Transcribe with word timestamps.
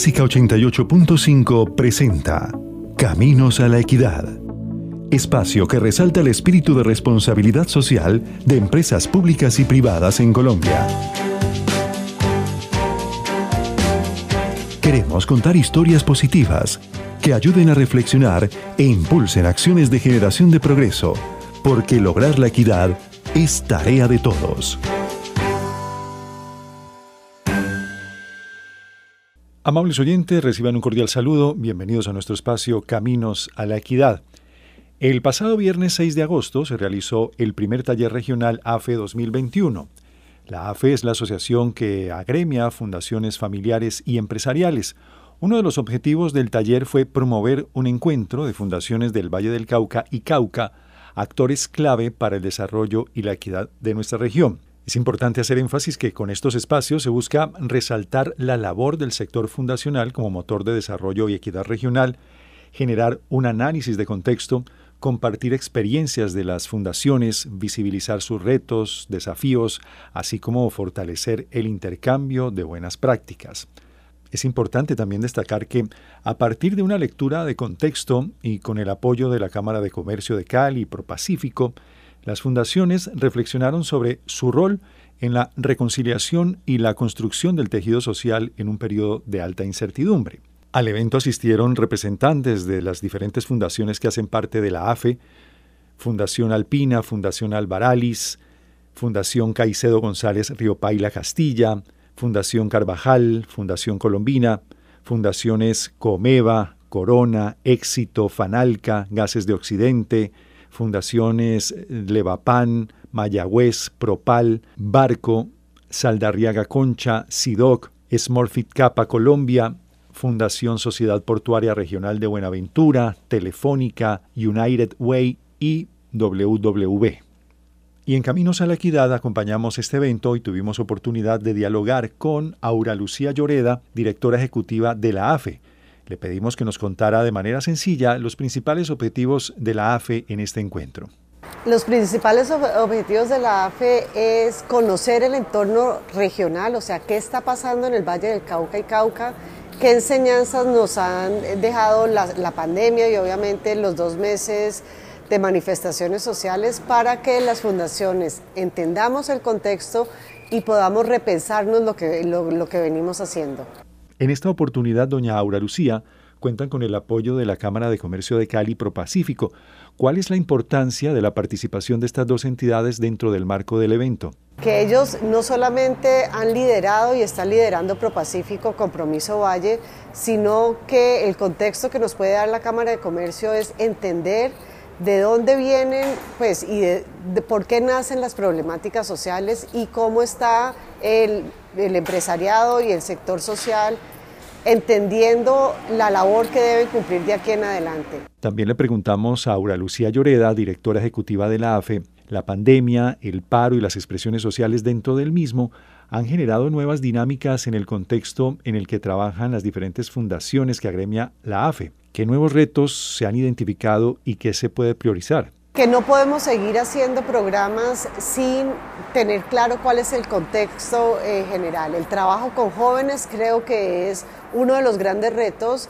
Clásica 0.00 0.24
88.5 0.24 1.74
presenta 1.74 2.50
Caminos 2.96 3.60
a 3.60 3.68
la 3.68 3.80
Equidad. 3.80 4.26
Espacio 5.10 5.68
que 5.68 5.78
resalta 5.78 6.20
el 6.20 6.28
espíritu 6.28 6.74
de 6.74 6.82
responsabilidad 6.82 7.68
social 7.68 8.22
de 8.46 8.56
empresas 8.56 9.06
públicas 9.06 9.60
y 9.60 9.64
privadas 9.64 10.20
en 10.20 10.32
Colombia. 10.32 10.86
Queremos 14.80 15.26
contar 15.26 15.54
historias 15.54 16.02
positivas 16.02 16.80
que 17.20 17.34
ayuden 17.34 17.68
a 17.68 17.74
reflexionar 17.74 18.48
e 18.78 18.84
impulsen 18.84 19.44
acciones 19.44 19.90
de 19.90 19.98
generación 19.98 20.50
de 20.50 20.60
progreso, 20.60 21.12
porque 21.62 22.00
lograr 22.00 22.38
la 22.38 22.46
equidad 22.46 22.98
es 23.34 23.64
tarea 23.64 24.08
de 24.08 24.18
todos. 24.18 24.78
Amables 29.70 30.00
oyentes, 30.00 30.42
reciban 30.42 30.74
un 30.74 30.80
cordial 30.80 31.06
saludo. 31.06 31.54
Bienvenidos 31.54 32.08
a 32.08 32.12
nuestro 32.12 32.34
espacio 32.34 32.80
Caminos 32.80 33.50
a 33.54 33.66
la 33.66 33.76
Equidad. 33.76 34.24
El 34.98 35.22
pasado 35.22 35.56
viernes 35.56 35.92
6 35.92 36.16
de 36.16 36.24
agosto 36.24 36.64
se 36.64 36.76
realizó 36.76 37.30
el 37.38 37.54
primer 37.54 37.84
taller 37.84 38.12
regional 38.12 38.60
AFE 38.64 38.94
2021. 38.94 39.88
La 40.48 40.70
AFE 40.70 40.92
es 40.92 41.04
la 41.04 41.12
asociación 41.12 41.72
que 41.72 42.10
agremia 42.10 42.72
fundaciones 42.72 43.38
familiares 43.38 44.02
y 44.04 44.18
empresariales. 44.18 44.96
Uno 45.38 45.56
de 45.56 45.62
los 45.62 45.78
objetivos 45.78 46.32
del 46.32 46.50
taller 46.50 46.84
fue 46.84 47.06
promover 47.06 47.68
un 47.72 47.86
encuentro 47.86 48.46
de 48.46 48.54
fundaciones 48.54 49.12
del 49.12 49.32
Valle 49.32 49.50
del 49.50 49.66
Cauca 49.66 50.04
y 50.10 50.22
Cauca, 50.22 50.72
actores 51.14 51.68
clave 51.68 52.10
para 52.10 52.38
el 52.38 52.42
desarrollo 52.42 53.04
y 53.14 53.22
la 53.22 53.34
equidad 53.34 53.70
de 53.78 53.94
nuestra 53.94 54.18
región. 54.18 54.58
Es 54.86 54.96
importante 54.96 55.40
hacer 55.40 55.58
énfasis 55.58 55.98
que 55.98 56.12
con 56.12 56.30
estos 56.30 56.54
espacios 56.54 57.02
se 57.02 57.10
busca 57.10 57.50
resaltar 57.60 58.34
la 58.38 58.56
labor 58.56 58.96
del 58.96 59.12
sector 59.12 59.48
fundacional 59.48 60.12
como 60.12 60.30
motor 60.30 60.64
de 60.64 60.72
desarrollo 60.72 61.28
y 61.28 61.34
equidad 61.34 61.64
regional, 61.64 62.18
generar 62.72 63.20
un 63.28 63.46
análisis 63.46 63.96
de 63.96 64.06
contexto, 64.06 64.64
compartir 64.98 65.54
experiencias 65.54 66.32
de 66.32 66.44
las 66.44 66.68
fundaciones, 66.68 67.48
visibilizar 67.50 68.20
sus 68.20 68.42
retos, 68.42 69.06
desafíos, 69.08 69.80
así 70.12 70.38
como 70.38 70.68
fortalecer 70.70 71.46
el 71.50 71.66
intercambio 71.66 72.50
de 72.50 72.64
buenas 72.64 72.96
prácticas. 72.96 73.68
Es 74.30 74.44
importante 74.44 74.94
también 74.94 75.22
destacar 75.22 75.66
que, 75.66 75.86
a 76.22 76.38
partir 76.38 76.76
de 76.76 76.82
una 76.82 76.98
lectura 76.98 77.44
de 77.44 77.56
contexto 77.56 78.30
y 78.42 78.60
con 78.60 78.78
el 78.78 78.88
apoyo 78.88 79.30
de 79.30 79.40
la 79.40 79.48
Cámara 79.48 79.80
de 79.80 79.90
Comercio 79.90 80.36
de 80.36 80.44
Cali 80.44 80.82
y 80.82 80.86
ProPacífico, 80.86 81.74
las 82.24 82.42
fundaciones 82.42 83.10
reflexionaron 83.14 83.84
sobre 83.84 84.20
su 84.26 84.52
rol 84.52 84.80
en 85.20 85.34
la 85.34 85.50
reconciliación 85.56 86.58
y 86.66 86.78
la 86.78 86.94
construcción 86.94 87.56
del 87.56 87.68
tejido 87.68 88.00
social 88.00 88.52
en 88.56 88.68
un 88.68 88.78
periodo 88.78 89.22
de 89.26 89.42
alta 89.42 89.64
incertidumbre. 89.64 90.40
Al 90.72 90.88
evento 90.88 91.16
asistieron 91.16 91.76
representantes 91.76 92.64
de 92.64 92.80
las 92.80 93.00
diferentes 93.00 93.46
fundaciones 93.46 93.98
que 94.00 94.08
hacen 94.08 94.26
parte 94.26 94.60
de 94.60 94.70
la 94.70 94.90
AFE, 94.90 95.18
Fundación 95.98 96.52
Alpina, 96.52 97.02
Fundación 97.02 97.52
Albaralis, 97.52 98.38
Fundación 98.94 99.52
Caicedo 99.52 100.00
González 100.00 100.50
Río 100.56 100.76
Paila 100.76 101.10
Castilla, 101.10 101.82
Fundación 102.16 102.68
Carvajal, 102.68 103.46
Fundación 103.48 103.98
Colombina, 103.98 104.62
Fundaciones 105.02 105.92
Comeva, 105.98 106.76
Corona, 106.88 107.56
Éxito, 107.64 108.28
Fanalca, 108.28 109.06
Gases 109.10 109.46
de 109.46 109.54
Occidente, 109.54 110.32
fundaciones 110.70 111.74
Levapan, 111.88 112.92
Mayagüez, 113.12 113.90
Propal, 113.98 114.62
Barco, 114.76 115.48
Saldarriaga 115.90 116.64
Concha, 116.64 117.26
SIDOC, 117.28 117.90
Smorfit 118.16 118.72
Capa 118.72 119.06
Colombia, 119.06 119.76
Fundación 120.12 120.78
Sociedad 120.78 121.22
Portuaria 121.22 121.74
Regional 121.74 122.20
de 122.20 122.26
Buenaventura, 122.26 123.16
Telefónica, 123.28 124.22
United 124.36 124.94
Way 124.98 125.38
y 125.58 125.88
WW. 126.12 127.06
Y 128.06 128.16
en 128.16 128.22
Caminos 128.22 128.60
a 128.60 128.66
la 128.66 128.74
Equidad 128.74 129.14
acompañamos 129.14 129.78
este 129.78 129.98
evento 129.98 130.34
y 130.34 130.40
tuvimos 130.40 130.80
oportunidad 130.80 131.40
de 131.40 131.54
dialogar 131.54 132.12
con 132.12 132.56
Aura 132.60 132.94
Lucía 132.94 133.30
Lloreda, 133.30 133.82
directora 133.94 134.38
ejecutiva 134.38 134.94
de 134.94 135.12
la 135.12 135.32
AFE, 135.32 135.60
le 136.10 136.16
pedimos 136.16 136.56
que 136.56 136.64
nos 136.64 136.76
contara 136.76 137.22
de 137.22 137.30
manera 137.30 137.60
sencilla 137.60 138.18
los 138.18 138.34
principales 138.34 138.90
objetivos 138.90 139.54
de 139.56 139.74
la 139.74 139.94
AFE 139.94 140.24
en 140.28 140.40
este 140.40 140.58
encuentro. 140.58 141.08
Los 141.64 141.84
principales 141.84 142.50
objetivos 142.50 143.28
de 143.28 143.38
la 143.38 143.66
AFE 143.66 144.08
es 144.14 144.64
conocer 144.66 145.22
el 145.22 145.34
entorno 145.34 146.00
regional, 146.12 146.74
o 146.74 146.80
sea, 146.80 146.98
qué 146.98 147.16
está 147.16 147.42
pasando 147.42 147.86
en 147.86 147.94
el 147.94 148.02
Valle 148.02 148.26
del 148.26 148.42
Cauca 148.42 148.78
y 148.78 148.82
Cauca, 148.82 149.34
qué 149.80 149.92
enseñanzas 149.92 150.66
nos 150.66 150.98
han 150.98 151.60
dejado 151.60 152.08
la, 152.08 152.50
pandemia 152.50 153.08
y 153.08 153.16
obviamente 153.16 153.76
los 153.76 153.94
dos 153.94 154.16
meses 154.16 154.82
de 155.28 155.38
manifestaciones 155.38 156.24
sociales 156.24 156.82
para 156.88 157.22
que 157.22 157.40
las 157.40 157.60
fundaciones 157.60 158.42
entendamos 158.56 159.28
el 159.28 159.42
contexto 159.42 160.08
y 160.50 160.62
podamos 160.62 161.06
repensarnos 161.06 161.82
lo 161.82 161.94
que, 161.94 162.24
lo 162.24 162.68
que 162.68 162.80
venimos 162.80 163.20
haciendo. 163.20 163.64
En 164.20 164.28
esta 164.28 164.50
oportunidad, 164.50 165.08
doña 165.08 165.38
Aura 165.38 165.58
Lucía 165.58 166.04
cuentan 166.40 166.68
con 166.68 166.82
el 166.82 166.94
apoyo 166.94 167.36
de 167.36 167.46
la 167.46 167.56
Cámara 167.56 167.88
de 167.88 167.96
Comercio 167.96 168.36
de 168.36 168.46
Cali 168.46 168.74
Propacífico. 168.74 169.50
¿Cuál 169.96 170.18
es 170.18 170.28
la 170.28 170.36
importancia 170.36 171.14
de 171.14 171.22
la 171.22 171.32
participación 171.32 172.00
de 172.00 172.06
estas 172.06 172.26
dos 172.26 172.44
entidades 172.44 173.00
dentro 173.00 173.32
del 173.32 173.46
marco 173.46 173.78
del 173.78 173.92
evento? 173.92 174.32
Que 174.60 174.82
ellos 174.82 175.16
no 175.22 175.42
solamente 175.42 176.26
han 176.32 176.52
liderado 176.52 177.14
y 177.14 177.22
están 177.22 177.48
liderando 177.48 177.98
Propacífico 177.98 178.76
Compromiso 178.76 179.38
Valle, 179.38 179.80
sino 180.12 180.76
que 180.86 181.26
el 181.26 181.38
contexto 181.38 181.88
que 181.88 181.98
nos 181.98 182.14
puede 182.14 182.32
dar 182.32 182.48
la 182.48 182.60
Cámara 182.60 182.90
de 182.90 182.98
Comercio 182.98 183.54
es 183.54 183.72
entender 183.78 184.52
de 184.98 185.20
dónde 185.20 185.56
vienen 185.56 186.06
pues, 186.36 186.62
y 186.62 186.80
de, 186.80 187.04
por 187.48 187.64
qué 187.64 187.80
nacen 187.80 188.20
las 188.20 188.34
problemáticas 188.34 189.06
sociales 189.06 189.66
y 189.72 189.86
cómo 189.86 190.20
está 190.20 190.74
el, 191.00 191.50
el 191.74 191.96
empresariado 191.96 192.82
y 192.82 192.92
el 192.92 193.00
sector 193.00 193.40
social 193.40 193.96
entendiendo 194.64 195.74
la 195.96 196.10
labor 196.10 196.46
que 196.48 196.60
deben 196.60 196.88
cumplir 196.88 197.22
de 197.22 197.32
aquí 197.32 197.52
en 197.52 197.64
adelante. 197.64 198.20
También 198.40 198.68
le 198.68 198.74
preguntamos 198.74 199.46
a 199.46 199.52
Aura 199.52 199.76
Lucía 199.76 200.10
Lloreda, 200.10 200.54
directora 200.54 201.00
ejecutiva 201.00 201.48
de 201.48 201.58
la 201.58 201.76
AFE, 201.76 202.02
la 202.28 202.46
pandemia, 202.46 203.18
el 203.20 203.42
paro 203.42 203.74
y 203.76 203.80
las 203.80 203.96
expresiones 203.96 204.42
sociales 204.42 204.84
dentro 204.84 205.16
del 205.16 205.32
mismo 205.32 205.72
han 206.08 206.26
generado 206.26 206.70
nuevas 206.70 207.00
dinámicas 207.00 207.66
en 207.66 207.74
el 207.74 207.86
contexto 207.86 208.58
en 208.64 208.76
el 208.76 208.86
que 208.86 209.00
trabajan 209.00 209.52
las 209.52 209.62
diferentes 209.62 210.10
fundaciones 210.10 210.80
que 210.80 210.88
agremia 210.88 211.32
la 211.42 211.68
AFE. 211.68 211.92
¿Qué 212.12 212.26
nuevos 212.26 212.52
retos 212.52 213.16
se 213.16 213.26
han 213.26 213.36
identificado 213.36 214.18
y 214.24 214.36
qué 214.36 214.52
se 214.52 214.68
puede 214.68 214.94
priorizar? 214.94 215.52
Que 215.72 215.86
no 215.86 216.02
podemos 216.02 216.42
seguir 216.42 216.78
haciendo 216.78 217.22
programas 217.22 218.08
sin 218.18 218.72
tener 219.12 219.42
claro 219.44 219.78
cuál 219.82 219.98
es 219.98 220.12
el 220.12 220.26
contexto 220.26 221.18
eh, 221.22 221.46
general. 221.48 221.94
El 221.94 222.06
trabajo 222.06 222.50
con 222.54 222.70
jóvenes 222.70 223.28
creo 223.30 223.64
que 223.64 224.10
es 224.10 224.24
uno 224.52 224.74
de 224.74 224.82
los 224.82 224.98
grandes 224.98 225.32
retos 225.32 225.88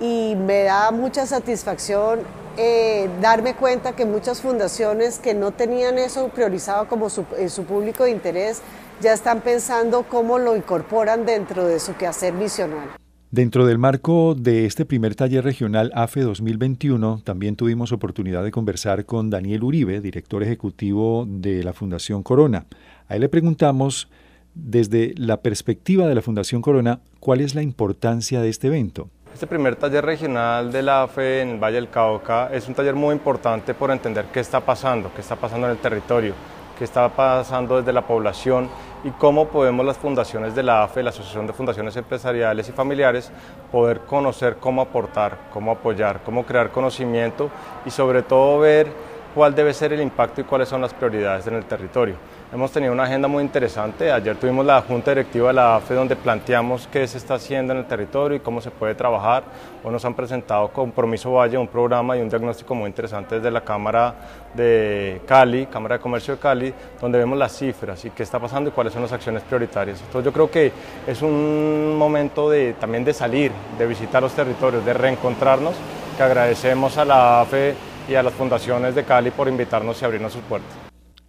y 0.00 0.34
me 0.34 0.64
da 0.64 0.90
mucha 0.90 1.26
satisfacción 1.26 2.20
eh, 2.56 3.08
darme 3.20 3.54
cuenta 3.54 3.94
que 3.94 4.04
muchas 4.04 4.40
fundaciones 4.40 5.20
que 5.20 5.34
no 5.34 5.52
tenían 5.52 5.98
eso 5.98 6.28
priorizado 6.28 6.88
como 6.88 7.08
su, 7.08 7.24
su 7.48 7.64
público 7.64 8.04
de 8.04 8.10
interés 8.10 8.62
ya 9.00 9.12
están 9.12 9.40
pensando 9.42 10.04
cómo 10.08 10.38
lo 10.38 10.56
incorporan 10.56 11.24
dentro 11.24 11.64
de 11.66 11.78
su 11.78 11.96
quehacer 11.96 12.32
misional. 12.32 12.99
Dentro 13.32 13.64
del 13.64 13.78
marco 13.78 14.34
de 14.34 14.66
este 14.66 14.84
primer 14.84 15.14
taller 15.14 15.44
regional 15.44 15.92
AFE 15.94 16.22
2021, 16.22 17.22
también 17.22 17.54
tuvimos 17.54 17.92
oportunidad 17.92 18.42
de 18.42 18.50
conversar 18.50 19.06
con 19.06 19.30
Daniel 19.30 19.62
Uribe, 19.62 20.00
director 20.00 20.42
ejecutivo 20.42 21.26
de 21.28 21.62
la 21.62 21.72
Fundación 21.72 22.24
Corona. 22.24 22.66
A 23.06 23.14
él 23.14 23.20
le 23.20 23.28
preguntamos, 23.28 24.08
desde 24.56 25.14
la 25.16 25.42
perspectiva 25.42 26.08
de 26.08 26.16
la 26.16 26.22
Fundación 26.22 26.60
Corona, 26.60 27.02
cuál 27.20 27.40
es 27.40 27.54
la 27.54 27.62
importancia 27.62 28.40
de 28.40 28.48
este 28.48 28.66
evento. 28.66 29.10
Este 29.32 29.46
primer 29.46 29.76
taller 29.76 30.04
regional 30.04 30.72
de 30.72 30.82
la 30.82 31.04
AFE 31.04 31.42
en 31.42 31.50
el 31.50 31.58
Valle 31.62 31.76
del 31.76 31.88
Cauca 31.88 32.52
es 32.52 32.66
un 32.66 32.74
taller 32.74 32.96
muy 32.96 33.14
importante 33.14 33.74
por 33.74 33.92
entender 33.92 34.24
qué 34.32 34.40
está 34.40 34.58
pasando, 34.58 35.12
qué 35.14 35.20
está 35.20 35.36
pasando 35.36 35.68
en 35.68 35.74
el 35.74 35.78
territorio, 35.78 36.34
qué 36.80 36.84
está 36.84 37.10
pasando 37.10 37.76
desde 37.76 37.92
la 37.92 38.06
población 38.06 38.66
y 39.04 39.10
cómo 39.10 39.48
podemos 39.48 39.84
las 39.84 39.98
fundaciones 39.98 40.54
de 40.54 40.62
la 40.62 40.82
AFE, 40.82 41.02
la 41.02 41.10
Asociación 41.10 41.46
de 41.46 41.52
Fundaciones 41.52 41.94
Empresariales 41.94 42.70
y 42.70 42.72
Familiares, 42.72 43.30
poder 43.70 44.00
conocer 44.00 44.56
cómo 44.56 44.80
aportar, 44.80 45.36
cómo 45.52 45.72
apoyar, 45.72 46.22
cómo 46.24 46.46
crear 46.46 46.70
conocimiento 46.70 47.50
y 47.84 47.90
sobre 47.90 48.22
todo 48.22 48.60
ver 48.60 48.90
cuál 49.34 49.54
debe 49.54 49.72
ser 49.72 49.92
el 49.92 50.00
impacto 50.00 50.40
y 50.40 50.44
cuáles 50.44 50.68
son 50.68 50.80
las 50.80 50.92
prioridades 50.94 51.46
en 51.46 51.54
el 51.54 51.64
territorio. 51.64 52.16
Hemos 52.52 52.72
tenido 52.72 52.92
una 52.92 53.04
agenda 53.04 53.28
muy 53.28 53.44
interesante. 53.44 54.10
Ayer 54.10 54.34
tuvimos 54.34 54.66
la 54.66 54.82
Junta 54.82 55.12
Directiva 55.12 55.48
de 55.48 55.54
la 55.54 55.76
AFE 55.76 55.94
donde 55.94 56.16
planteamos 56.16 56.88
qué 56.88 57.06
se 57.06 57.18
está 57.18 57.34
haciendo 57.34 57.72
en 57.72 57.78
el 57.78 57.86
territorio 57.86 58.36
y 58.36 58.40
cómo 58.40 58.60
se 58.60 58.72
puede 58.72 58.96
trabajar. 58.96 59.44
Hoy 59.84 59.92
nos 59.92 60.04
han 60.04 60.14
presentado 60.14 60.68
Compromiso 60.70 61.30
Valle, 61.30 61.56
un 61.56 61.68
programa 61.68 62.16
y 62.16 62.20
un 62.20 62.28
diagnóstico 62.28 62.74
muy 62.74 62.88
interesante 62.88 63.36
desde 63.36 63.52
la 63.52 63.60
Cámara 63.60 64.14
de 64.52 65.20
Cali, 65.26 65.66
Cámara 65.66 65.98
de 65.98 66.02
Comercio 66.02 66.34
de 66.34 66.40
Cali, 66.40 66.74
donde 67.00 67.18
vemos 67.18 67.38
las 67.38 67.56
cifras 67.56 68.04
y 68.04 68.10
qué 68.10 68.24
está 68.24 68.40
pasando 68.40 68.70
y 68.70 68.72
cuáles 68.72 68.92
son 68.92 69.02
las 69.02 69.12
acciones 69.12 69.44
prioritarias. 69.44 70.00
Entonces 70.00 70.24
yo 70.24 70.32
creo 70.32 70.50
que 70.50 70.72
es 71.06 71.22
un 71.22 71.96
momento 71.96 72.50
de, 72.50 72.72
también 72.80 73.04
de 73.04 73.14
salir, 73.14 73.52
de 73.78 73.86
visitar 73.86 74.20
los 74.20 74.32
territorios, 74.32 74.84
de 74.84 74.92
reencontrarnos, 74.92 75.76
que 76.16 76.22
agradecemos 76.24 76.98
a 76.98 77.04
la 77.04 77.40
AFE 77.42 77.89
y 78.08 78.14
a 78.14 78.22
las 78.22 78.34
fundaciones 78.34 78.94
de 78.94 79.04
Cali 79.04 79.30
por 79.30 79.48
invitarnos 79.48 80.00
y 80.00 80.04
abrirnos 80.04 80.32
sus 80.32 80.42
puertas. 80.42 80.70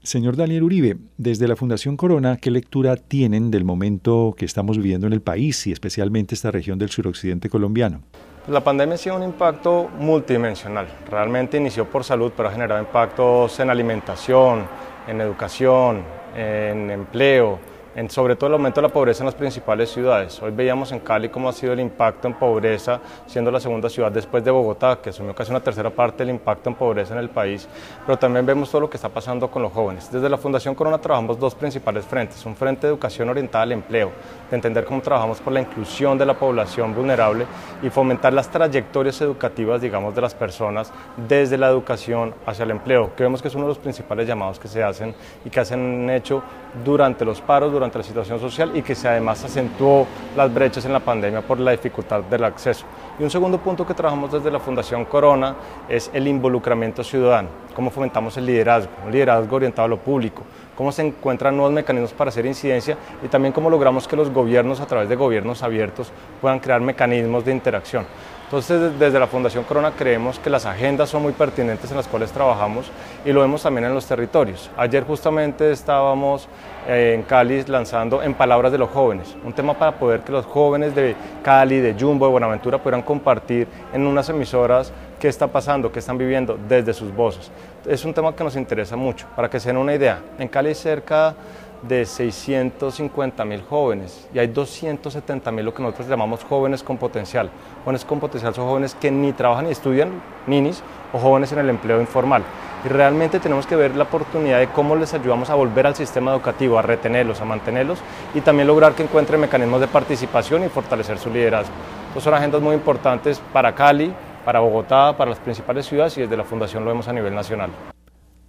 Señor 0.04 0.36
Daniel 0.36 0.64
Uribe, 0.64 0.98
desde 1.18 1.48
la 1.48 1.56
Fundación 1.56 1.96
Corona, 1.96 2.38
¿qué 2.38 2.50
lectura 2.50 2.96
tienen 2.96 3.52
del 3.52 3.64
momento 3.64 4.34
que 4.36 4.46
estamos 4.46 4.78
viviendo 4.78 5.06
en 5.06 5.14
el 5.14 5.22
país 5.22 5.68
y 5.68 5.72
especialmente 5.72 6.34
esta 6.34 6.50
región 6.50 6.80
del 6.80 6.90
suroccidente 6.90 7.50
colombiano? 7.50 8.02
La 8.48 8.64
pandemia 8.64 8.96
ha 8.96 8.98
sido 8.98 9.16
un 9.16 9.22
impacto 9.22 9.90
multidimensional. 10.00 10.88
Realmente 11.08 11.58
inició 11.58 11.86
por 11.86 12.04
salud, 12.04 12.32
pero 12.36 12.50
ha 12.50 12.52
generado 12.52 12.82
impactos 12.82 13.60
en 13.60 13.70
alimentación, 13.70 14.66
en 15.08 15.22
educación, 15.22 16.02
en 16.36 16.90
empleo, 16.90 17.60
sobre 18.08 18.36
todo 18.36 18.48
el 18.48 18.54
aumento 18.54 18.82
de 18.82 18.88
la 18.88 18.94
pobreza 18.94 19.24
en 19.24 19.26
las 19.26 19.36
principales 19.36 19.90
ciudades. 19.90 20.42
Hoy 20.42 20.52
veíamos 20.52 20.92
en 20.92 21.00
Cali 21.00 21.30
cómo 21.30 21.50
ha 21.50 21.54
sido 21.54 21.74
el 21.74 21.80
impacto 21.80 22.28
en 22.28 22.34
pobreza, 22.34 23.02
siendo 23.26 23.52
la 23.52 23.60
segunda 23.60 23.90
ciudad 23.90 24.12
después 24.12 24.44
de 24.44 24.52
Bogotá, 24.52 25.00
que 25.02 25.10
asumió 25.10 25.36
casi 25.36 25.52
una 25.52 25.60
tercera 25.60 25.90
parte 25.90 26.24
del 26.24 26.30
impacto 26.30 26.70
en 26.70 26.76
pobreza 26.76 27.14
en 27.14 27.20
el 27.20 27.30
país, 27.30 27.68
pero 28.06 28.18
también 28.18 28.46
vemos 28.46 28.72
todo 28.72 28.82
lo 28.82 28.90
que 28.90 28.96
está 28.96 29.10
pasando 29.10 29.52
con 29.52 29.62
los 29.62 29.74
jóvenes. 29.74 30.10
Desde 30.12 30.30
la 30.30 30.38
Fundación 30.38 30.74
Corona 30.74 31.00
trabajamos 31.00 31.38
dos 31.38 31.54
principales 31.54 32.06
frentes, 32.06 32.46
un 32.46 32.56
frente 32.56 32.88
de 32.88 32.94
educación 32.94 33.30
orientada 33.30 33.64
al 33.64 33.74
empleo, 33.74 34.12
de 34.50 34.56
entender 34.56 34.86
cómo 34.86 35.02
trabajamos 35.02 35.42
por 35.42 35.52
la 35.52 35.60
inclusión 35.60 36.18
de 36.18 36.26
la 36.26 36.34
población 36.34 36.96
vulnerable 36.96 37.46
y 37.84 37.90
fomentar 37.90 38.32
las 38.32 38.50
trayectorias 38.50 39.20
educativas, 39.22 39.82
digamos, 39.82 40.16
de 40.16 40.22
las 40.22 40.34
personas 40.34 40.94
desde 41.28 41.58
la 41.58 41.68
educación 41.68 42.34
hacia 42.46 42.64
el 42.64 42.72
empleo, 42.72 43.14
que 43.16 43.24
vemos 43.24 43.42
que 43.42 43.50
es 43.50 43.56
uno 43.56 43.66
de 43.66 43.70
los 43.70 43.80
principales 43.80 44.28
llamados 44.28 44.60
que 44.60 44.70
se 44.70 44.82
hacen 44.82 45.14
y 45.44 45.50
que 45.50 45.66
se 45.66 45.74
han 45.74 46.10
hecho 46.10 46.42
durante 46.86 47.26
los 47.26 47.42
paros, 47.42 47.72
durante 47.82 47.98
la 47.98 48.04
situación 48.04 48.40
social 48.40 48.72
y 48.76 48.84
que 48.84 48.94
se 48.94 49.08
además 49.08 49.44
acentuó 49.44 50.06
las 50.38 50.54
brechas 50.54 50.86
en 50.86 50.94
la 50.94 51.00
pandemia 51.00 51.42
por 51.42 51.60
la 51.60 51.72
dificultad 51.72 52.22
del 52.22 52.44
acceso. 52.44 52.86
Y 53.18 53.24
un 53.24 53.32
segundo 53.32 53.58
punto 53.58 53.88
que 53.88 53.96
trabajamos 53.96 54.32
desde 54.32 54.52
la 54.52 54.60
Fundación 54.60 55.06
Corona 55.06 55.56
es 55.90 56.12
el 56.14 56.28
involucramiento 56.28 57.04
ciudadano, 57.04 57.50
cómo 57.76 57.90
fomentamos 57.90 58.38
el 58.38 58.46
liderazgo, 58.46 58.92
un 59.04 59.12
liderazgo 59.12 59.56
orientado 59.56 59.88
a 59.88 59.90
lo 59.90 59.98
público, 59.98 60.44
cómo 60.78 60.92
se 60.92 61.08
encuentran 61.08 61.56
nuevos 61.58 61.74
mecanismos 61.74 62.14
para 62.14 62.30
hacer 62.30 62.46
incidencia 62.46 62.98
y 63.24 63.28
también 63.28 63.52
cómo 63.52 63.68
logramos 63.68 64.08
que 64.08 64.16
los 64.16 64.30
gobiernos 64.30 64.80
a 64.80 64.86
través 64.86 65.10
de 65.10 65.16
gobiernos 65.16 65.64
abiertos 65.64 66.12
puedan 66.40 66.60
crear 66.60 66.82
mecanismos 66.82 67.44
de 67.44 67.52
interacción. 67.52 68.06
Entonces, 68.52 69.00
desde 69.00 69.18
la 69.18 69.28
Fundación 69.28 69.64
Corona 69.64 69.92
creemos 69.92 70.38
que 70.38 70.50
las 70.50 70.66
agendas 70.66 71.10
son 71.10 71.22
muy 71.22 71.32
pertinentes 71.32 71.90
en 71.90 71.96
las 71.96 72.06
cuales 72.06 72.34
trabajamos 72.34 72.92
y 73.24 73.32
lo 73.32 73.40
vemos 73.40 73.64
también 73.64 73.86
en 73.86 73.94
los 73.94 74.06
territorios. 74.06 74.70
Ayer 74.76 75.06
justamente 75.06 75.72
estábamos 75.72 76.50
eh, 76.86 77.14
en 77.16 77.24
Cali 77.24 77.64
lanzando 77.64 78.22
En 78.22 78.34
Palabras 78.34 78.74
de 78.74 78.78
los 78.78 78.90
Jóvenes, 78.90 79.38
un 79.46 79.54
tema 79.54 79.74
para 79.76 79.94
poder 79.94 80.20
que 80.20 80.34
los 80.34 80.46
jóvenes 80.46 80.94
de 80.94 81.16
Cali, 81.42 81.80
de 81.80 81.96
Jumbo, 81.98 82.26
de 82.26 82.32
Buenaventura 82.34 82.78
puedan 82.78 83.04
compartir 83.04 83.70
en 83.94 84.06
unas 84.06 84.28
emisoras 84.28 84.92
qué 85.18 85.30
está 85.30 85.48
pasando, 85.48 85.90
qué 85.90 86.00
están 86.00 86.18
viviendo 86.18 86.60
desde 86.68 86.94
sus 86.94 87.16
voces. 87.16 87.50
Es 87.86 88.04
un 88.04 88.14
tema 88.14 88.36
que 88.36 88.44
nos 88.44 88.58
interesa 88.58 88.98
mucho. 88.98 89.28
Para 89.34 89.50
que 89.50 89.62
se 89.62 89.70
den 89.70 89.78
una 89.78 89.96
idea, 89.96 90.20
en 90.38 90.50
Cali 90.50 90.76
cerca 90.76 91.36
de 91.82 92.06
650 92.06 93.46
mil 93.46 93.62
jóvenes 93.64 94.28
y 94.34 94.40
hay 94.40 94.48
270 94.48 95.52
mil 95.52 95.66
lo 95.66 95.74
que 95.74 95.82
nosotros 95.82 96.08
llamamos 96.08 96.44
jóvenes 96.44 96.84
con 96.84 96.98
potencial. 96.98 97.50
Jóvenes 97.84 98.06
con 98.06 98.20
potencial 98.20 98.54
son 98.54 98.68
jóvenes 98.68 98.96
que 98.96 99.12
ni 99.12 99.34
trabajan 99.34 99.66
ni 99.66 99.72
estudian, 99.72 100.22
ninis, 100.48 100.84
o 101.14 101.20
jóvenes 101.20 101.52
en 101.52 101.60
el 101.60 101.70
empleo 101.70 102.00
informal. 102.00 102.44
Y 102.86 102.88
realmente 102.88 103.40
tenemos 103.40 103.68
que 103.68 103.76
ver 103.76 103.96
la 103.96 104.04
oportunidad 104.04 104.60
de 104.60 104.68
cómo 104.68 104.96
les 104.96 105.14
ayudamos 105.14 105.50
a 105.50 105.56
volver 105.56 105.88
al 105.88 105.96
sistema 105.96 106.32
educativo, 106.32 106.80
a 106.80 106.82
retenerlos, 106.82 107.42
a 107.42 107.46
mantenerlos 107.46 108.00
y 108.34 108.42
también 108.42 108.68
lograr 108.68 108.94
que 108.94 109.04
encuentren 109.04 109.40
mecanismos 109.40 109.82
de 109.82 109.88
participación 109.88 110.64
y 110.64 110.70
fortalecer 110.70 111.18
su 111.18 111.30
liderazgo. 111.30 111.74
Estas 112.10 112.24
son 112.24 112.34
agendas 112.34 112.62
muy 112.62 112.76
importantes 112.76 113.42
para 113.54 113.74
Cali, 113.74 114.14
para 114.46 114.60
Bogotá, 114.60 115.16
para 115.16 115.30
las 115.30 115.40
principales 115.40 115.86
ciudades 115.86 116.18
y 116.18 116.22
desde 116.22 116.38
la 116.38 116.44
Fundación 116.44 116.84
lo 116.84 116.90
vemos 116.90 117.08
a 117.08 117.14
nivel 117.14 117.36
nacional. 117.36 117.70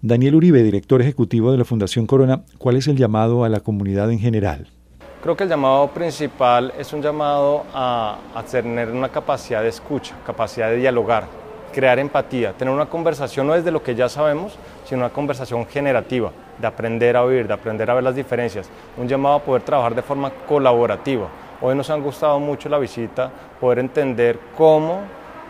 Daniel 0.05 0.35
Uribe, 0.35 0.65
director 0.65 1.01
ejecutivo 1.01 1.53
de 1.53 1.59
la 1.59 1.65
Fundación 1.65 2.09
Corona, 2.09 2.43
¿cuál 2.59 2.75
es 2.75 2.89
el 2.89 2.97
llamado 2.97 3.45
a 3.45 3.49
la 3.49 3.61
comunidad 3.61 4.11
en 4.11 4.19
general? 4.19 4.67
Creo 5.23 5.37
que 5.37 5.45
el 5.45 5.49
llamado 5.49 5.87
principal 5.93 6.73
es 6.77 6.93
un 6.93 7.01
llamado 7.01 7.63
a, 7.73 8.19
tener 8.51 8.91
una 8.91 9.11
capacidad 9.11 9.63
de 9.63 9.69
escucha, 9.69 10.17
capacidad 10.27 10.71
de 10.71 10.79
dialogar, 10.79 11.29
crear 11.73 12.01
empatía, 12.01 12.53
tener 12.53 12.75
una 12.75 12.87
conversación 12.87 13.47
no 13.47 13.53
desde 13.53 13.71
lo 13.71 13.81
que 13.81 13.95
ya 13.95 14.09
sabemos, 14.09 14.59
sino 14.85 15.03
una 15.03 15.11
conversación 15.11 15.67
generativa, 15.67 16.33
de 16.59 16.67
aprender 16.67 17.17
a 17.17 17.23
oír, 17.23 17.47
de 17.47 17.55
aprender 17.55 17.89
a 17.89 17.95
ver 17.95 18.03
las 18.03 18.17
diferencias, 18.17 18.69
un 18.97 19.07
llamado 19.07 19.37
a 19.37 19.43
poder 19.45 19.63
trabajar 19.63 19.95
de 19.95 20.03
forma 20.03 20.31
colaborativa. 20.49 21.29
Hoy 21.61 21.77
nos 21.77 21.89
han 21.91 22.03
gustado 22.03 22.41
mucho 22.41 22.69
la 22.69 22.79
visita, 22.79 23.31
poder 23.61 23.79
entender 23.79 24.37
cómo 24.59 25.03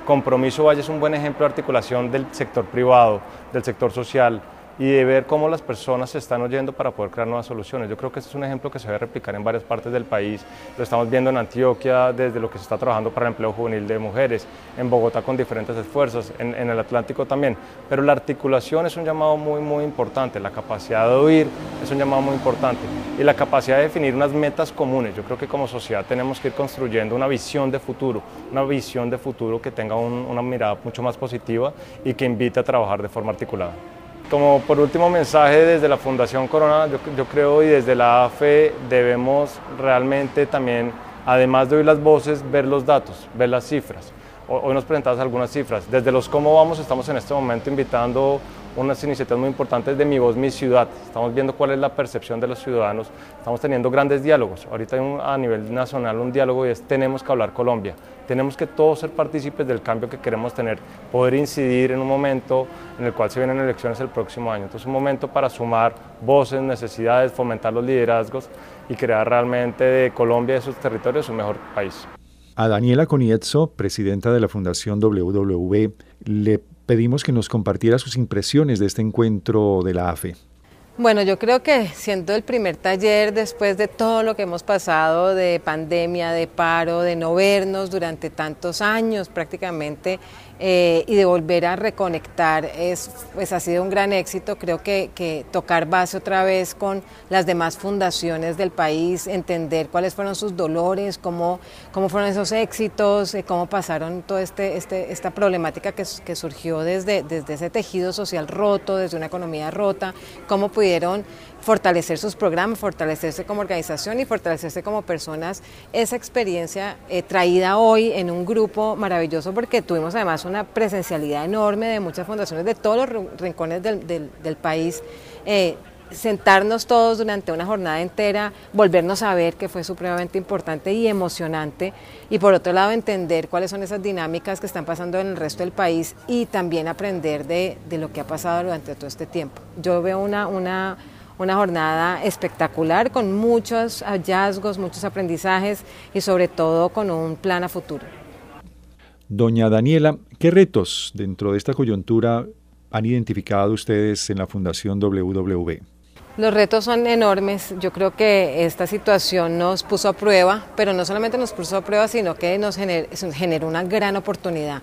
Compromiso 0.04 0.64
Valle 0.64 0.80
es 0.80 0.88
un 0.88 1.00
buen 1.00 1.14
ejemplo 1.14 1.46
de 1.46 1.50
articulación 1.50 2.10
del 2.10 2.26
sector 2.32 2.64
privado, 2.64 3.20
del 3.52 3.62
sector 3.62 3.92
social, 3.92 4.42
y 4.78 4.90
de 4.90 5.04
ver 5.04 5.26
cómo 5.26 5.48
las 5.48 5.62
personas 5.62 6.10
se 6.10 6.18
están 6.18 6.42
oyendo 6.42 6.72
para 6.72 6.90
poder 6.90 7.10
crear 7.10 7.28
nuevas 7.28 7.46
soluciones. 7.46 7.88
Yo 7.88 7.96
creo 7.96 8.10
que 8.10 8.20
este 8.20 8.30
es 8.30 8.34
un 8.34 8.44
ejemplo 8.44 8.70
que 8.70 8.78
se 8.78 8.86
debe 8.86 8.98
replicar 8.98 9.34
en 9.34 9.44
varias 9.44 9.62
partes 9.62 9.92
del 9.92 10.04
país. 10.04 10.44
Lo 10.76 10.84
estamos 10.84 11.08
viendo 11.10 11.30
en 11.30 11.36
Antioquia 11.36 12.12
desde 12.12 12.40
lo 12.40 12.50
que 12.50 12.58
se 12.58 12.64
está 12.64 12.78
trabajando 12.78 13.10
para 13.10 13.26
el 13.26 13.32
empleo 13.32 13.52
juvenil 13.52 13.86
de 13.86 13.98
mujeres, 13.98 14.46
en 14.76 14.88
Bogotá 14.88 15.22
con 15.22 15.36
diferentes 15.36 15.76
esfuerzos, 15.76 16.32
en, 16.38 16.54
el 16.54 16.78
Atlántico 16.78 17.26
también. 17.26 17.56
Pero 17.88 18.02
la 18.02 18.12
articulación 18.12 18.86
es 18.86 18.96
un 18.96 19.04
llamado 19.04 19.36
muy, 19.36 19.60
muy 19.60 19.84
importante, 19.84 20.40
la 20.40 20.50
capacidad 20.50 21.08
de 21.08 21.14
oír 21.14 21.46
es 21.82 21.90
un 21.90 21.98
llamado 21.98 22.22
muy 22.22 22.34
importante 22.34 22.80
y 23.18 23.22
la 23.22 23.34
capacidad 23.34 23.76
de 23.76 23.84
definir 23.84 24.14
unas 24.14 24.32
metas 24.32 24.72
comunes. 24.72 25.14
Yo 25.14 25.22
creo 25.22 25.38
que 25.38 25.46
como 25.46 25.66
sociedad 25.68 26.04
tenemos 26.06 26.40
que 26.40 26.48
ir 26.48 26.54
construyendo 26.54 27.14
una 27.14 27.26
visión 27.26 27.70
de 27.70 27.78
futuro, 27.78 28.22
una 28.50 28.62
visión 28.64 29.10
de 29.10 29.18
futuro 29.18 29.60
que 29.60 29.70
tenga 29.70 29.96
una 29.96 30.42
mirada 30.42 30.76
mucho 30.82 31.02
más 31.02 31.16
positiva 31.16 31.72
y 32.04 32.14
que 32.14 32.24
invite 32.24 32.60
a 32.60 32.62
trabajar 32.62 33.02
de 33.02 33.08
forma 33.08 33.30
articulada. 33.32 33.72
Como 34.32 34.62
por 34.66 34.80
último 34.80 35.10
mensaje 35.10 35.62
desde 35.62 35.86
la 35.86 35.98
Fundación 35.98 36.48
Corona, 36.48 36.86
yo, 36.86 37.26
creo 37.26 37.62
y 37.62 37.66
desde 37.66 37.94
la 37.94 38.24
AFE 38.24 38.72
debemos 38.88 39.58
realmente 39.78 40.46
también, 40.46 40.90
además 41.26 41.68
de 41.68 41.76
oír 41.76 41.84
las 41.84 42.02
voces, 42.02 42.42
ver 42.50 42.64
los 42.64 42.86
datos, 42.86 43.28
ver 43.34 43.50
las 43.50 43.64
cifras. 43.66 44.10
Hoy 44.54 44.74
nos 44.74 44.84
presentamos 44.84 45.18
algunas 45.18 45.50
cifras. 45.50 45.90
Desde 45.90 46.12
los 46.12 46.28
cómo 46.28 46.54
vamos 46.54 46.78
estamos 46.78 47.08
en 47.08 47.16
este 47.16 47.32
momento 47.32 47.70
invitando 47.70 48.38
unas 48.76 49.02
iniciativas 49.02 49.40
muy 49.40 49.48
importantes 49.48 49.96
de 49.96 50.04
Mi 50.04 50.18
Voz, 50.18 50.36
Mi 50.36 50.50
Ciudad. 50.50 50.88
Estamos 51.06 51.32
viendo 51.32 51.54
cuál 51.54 51.70
es 51.70 51.78
la 51.78 51.88
percepción 51.88 52.38
de 52.38 52.48
los 52.48 52.58
ciudadanos. 52.58 53.08
Estamos 53.38 53.62
teniendo 53.62 53.90
grandes 53.90 54.22
diálogos. 54.22 54.66
Ahorita 54.70 54.96
hay 54.96 55.18
a 55.22 55.38
nivel 55.38 55.72
nacional 55.72 56.18
un 56.18 56.32
diálogo 56.32 56.66
y 56.66 56.68
es 56.68 56.82
tenemos 56.82 57.22
que 57.22 57.32
hablar 57.32 57.54
Colombia. 57.54 57.94
Tenemos 58.28 58.54
que 58.54 58.66
todos 58.66 58.98
ser 58.98 59.12
partícipes 59.12 59.66
del 59.66 59.80
cambio 59.80 60.10
que 60.10 60.18
queremos 60.18 60.52
tener, 60.52 60.78
poder 61.10 61.32
incidir 61.32 61.92
en 61.92 62.00
un 62.00 62.06
momento 62.06 62.66
en 62.98 63.06
el 63.06 63.14
cual 63.14 63.30
se 63.30 63.40
vienen 63.40 63.58
elecciones 63.58 64.00
el 64.00 64.08
próximo 64.08 64.52
año. 64.52 64.64
Entonces 64.64 64.86
un 64.86 64.92
momento 64.92 65.28
para 65.28 65.48
sumar 65.48 65.94
voces, 66.20 66.60
necesidades, 66.60 67.32
fomentar 67.32 67.72
los 67.72 67.84
liderazgos 67.84 68.50
y 68.90 68.96
crear 68.96 69.26
realmente 69.26 69.82
de 69.82 70.10
Colombia 70.10 70.56
y 70.56 70.58
de 70.58 70.62
sus 70.62 70.76
territorios 70.76 71.26
un 71.30 71.36
mejor 71.36 71.56
país. 71.74 72.06
A 72.54 72.68
Daniela 72.68 73.06
Conietzo, 73.06 73.70
presidenta 73.70 74.30
de 74.30 74.38
la 74.38 74.46
Fundación 74.48 75.00
WW, 75.00 75.92
le 76.24 76.58
pedimos 76.84 77.24
que 77.24 77.32
nos 77.32 77.48
compartiera 77.48 77.98
sus 77.98 78.16
impresiones 78.16 78.78
de 78.78 78.86
este 78.86 79.00
encuentro 79.00 79.80
de 79.82 79.94
la 79.94 80.10
AFE. 80.10 80.36
Bueno, 80.98 81.22
yo 81.22 81.38
creo 81.38 81.62
que 81.62 81.86
siendo 81.88 82.34
el 82.34 82.42
primer 82.42 82.76
taller 82.76 83.32
después 83.32 83.78
de 83.78 83.88
todo 83.88 84.22
lo 84.22 84.36
que 84.36 84.42
hemos 84.42 84.62
pasado 84.62 85.34
de 85.34 85.58
pandemia, 85.64 86.32
de 86.32 86.46
paro, 86.46 87.00
de 87.00 87.16
no 87.16 87.34
vernos 87.34 87.90
durante 87.90 88.28
tantos 88.28 88.82
años 88.82 89.30
prácticamente 89.30 90.20
eh, 90.64 91.02
y 91.08 91.16
de 91.16 91.24
volver 91.24 91.66
a 91.66 91.74
reconectar, 91.74 92.64
es, 92.64 93.10
pues 93.34 93.52
ha 93.52 93.58
sido 93.58 93.82
un 93.82 93.90
gran 93.90 94.12
éxito. 94.12 94.56
Creo 94.58 94.80
que, 94.80 95.10
que, 95.12 95.44
tocar 95.50 95.86
base 95.86 96.16
otra 96.16 96.44
vez 96.44 96.76
con 96.76 97.02
las 97.30 97.46
demás 97.46 97.76
fundaciones 97.76 98.56
del 98.56 98.70
país, 98.70 99.26
entender 99.26 99.88
cuáles 99.88 100.14
fueron 100.14 100.36
sus 100.36 100.56
dolores, 100.56 101.18
cómo, 101.18 101.58
cómo 101.90 102.08
fueron 102.08 102.30
esos 102.30 102.52
éxitos, 102.52 103.34
eh, 103.34 103.42
cómo 103.42 103.66
pasaron 103.66 104.22
toda 104.22 104.40
este, 104.40 104.76
este, 104.76 105.10
esta 105.10 105.32
problemática 105.32 105.90
que, 105.90 106.04
que, 106.24 106.36
surgió 106.36 106.78
desde, 106.78 107.24
desde 107.24 107.54
ese 107.54 107.68
tejido 107.68 108.12
social 108.12 108.46
roto, 108.46 108.96
desde 108.96 109.16
una 109.16 109.26
economía 109.26 109.72
rota, 109.72 110.14
cómo 110.46 110.68
pudieron 110.68 111.24
fortalecer 111.62 112.18
sus 112.18 112.34
programas, 112.34 112.78
fortalecerse 112.78 113.44
como 113.44 113.60
organización 113.60 114.20
y 114.20 114.24
fortalecerse 114.24 114.82
como 114.82 115.02
personas. 115.02 115.62
Esa 115.92 116.16
experiencia 116.16 116.96
eh, 117.08 117.22
traída 117.22 117.78
hoy 117.78 118.12
en 118.12 118.30
un 118.30 118.44
grupo 118.44 118.96
maravilloso 118.96 119.54
porque 119.54 119.80
tuvimos 119.80 120.14
además 120.14 120.44
una 120.44 120.64
presencialidad 120.64 121.44
enorme 121.44 121.86
de 121.86 122.00
muchas 122.00 122.26
fundaciones 122.26 122.66
de 122.66 122.74
todos 122.74 123.08
los 123.08 123.40
rincones 123.40 123.82
del, 123.82 124.56
país. 124.60 125.02
Eh, 125.46 125.76
sentarnos 126.10 126.86
todos 126.86 127.18
durante 127.18 127.52
una 127.52 127.64
jornada 127.64 128.02
entera, 128.02 128.52
volvernos 128.74 129.22
a 129.22 129.34
ver, 129.34 129.54
que 129.54 129.68
fue 129.68 129.82
supremamente 129.82 130.36
importante 130.36 130.92
y 130.92 131.08
emocionante, 131.08 131.94
y 132.28 132.38
por 132.38 132.52
otro 132.52 132.74
lado 132.74 132.90
entender 132.90 133.48
cuáles 133.48 133.70
son 133.70 133.82
esas 133.82 134.02
dinámicas 134.02 134.60
que 134.60 134.66
están 134.66 134.84
pasando 134.84 135.18
en 135.18 135.28
el 135.28 135.36
resto 135.36 135.62
del 135.62 135.72
país 135.72 136.14
y 136.26 136.44
también 136.44 136.86
aprender 136.86 137.46
de, 137.46 137.78
de 137.88 137.96
lo 137.96 138.12
que 138.12 138.20
ha 138.20 138.26
pasado 138.26 138.64
durante 138.64 138.94
todo 138.94 139.06
este 139.06 139.24
tiempo. 139.24 139.62
Yo 139.80 140.02
veo 140.02 140.18
una, 140.18 140.46
una 140.46 140.98
una 141.38 141.56
jornada 141.56 142.22
espectacular 142.24 143.10
con 143.10 143.32
muchos 143.32 144.02
hallazgos, 144.02 144.78
muchos 144.78 145.04
aprendizajes 145.04 145.84
y 146.14 146.20
sobre 146.20 146.48
todo 146.48 146.88
con 146.90 147.10
un 147.10 147.36
plan 147.36 147.64
a 147.64 147.68
futuro. 147.68 148.04
Doña 149.28 149.70
Daniela, 149.70 150.18
¿qué 150.38 150.50
retos 150.50 151.10
dentro 151.14 151.52
de 151.52 151.58
esta 151.58 151.72
coyuntura 151.72 152.46
han 152.90 153.06
identificado 153.06 153.72
ustedes 153.72 154.28
en 154.28 154.38
la 154.38 154.46
Fundación 154.46 155.00
WW? 155.00 155.70
Los 156.36 156.54
retos 156.54 156.84
son 156.84 157.06
enormes. 157.06 157.74
Yo 157.78 157.92
creo 157.92 158.16
que 158.16 158.64
esta 158.64 158.86
situación 158.86 159.58
nos 159.58 159.82
puso 159.82 160.08
a 160.08 160.12
prueba, 160.14 160.66
pero 160.76 160.94
no 160.94 161.04
solamente 161.04 161.36
nos 161.36 161.52
puso 161.52 161.76
a 161.76 161.82
prueba, 161.82 162.08
sino 162.08 162.34
que 162.34 162.58
nos 162.58 162.76
generó 162.76 163.68
una 163.68 163.82
gran 163.84 164.16
oportunidad. 164.16 164.82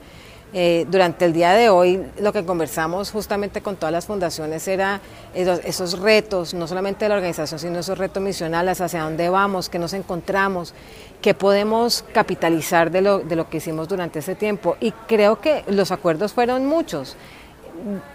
Eh, 0.52 0.88
durante 0.90 1.26
el 1.26 1.34
día 1.34 1.52
de 1.52 1.70
hoy 1.70 2.04
lo 2.20 2.34
que 2.34 2.44
conversamos 2.44 3.12
justamente 3.12 3.62
con 3.62 3.76
todas 3.76 3.94
las 3.94 4.08
fundaciones 4.08 4.68
era 4.68 5.00
esos, 5.36 6.00
retos, 6.00 6.56
no 6.56 6.68
solamente 6.68 7.06
de 7.06 7.10
la 7.10 7.16
organización, 7.16 7.60
sino 7.60 7.78
esos 7.80 8.00
retos 8.00 8.24
misionales, 8.24 8.82
hacia 8.82 9.04
dónde 9.04 9.30
vamos, 9.30 9.70
qué 9.70 9.78
nos 9.78 9.94
encontramos, 9.94 10.74
qué 11.22 11.36
podemos 11.36 12.04
capitalizar 12.14 12.90
de 12.90 13.02
lo, 13.02 13.20
de 13.20 13.36
lo 13.36 13.48
que 13.48 13.58
hicimos 13.58 13.88
durante 13.88 14.20
ese 14.20 14.34
tiempo. 14.34 14.76
Y 14.80 14.92
creo 14.92 15.40
que 15.40 15.64
los 15.68 15.92
acuerdos 15.92 16.34
fueron 16.34 16.66
muchos. 16.66 17.16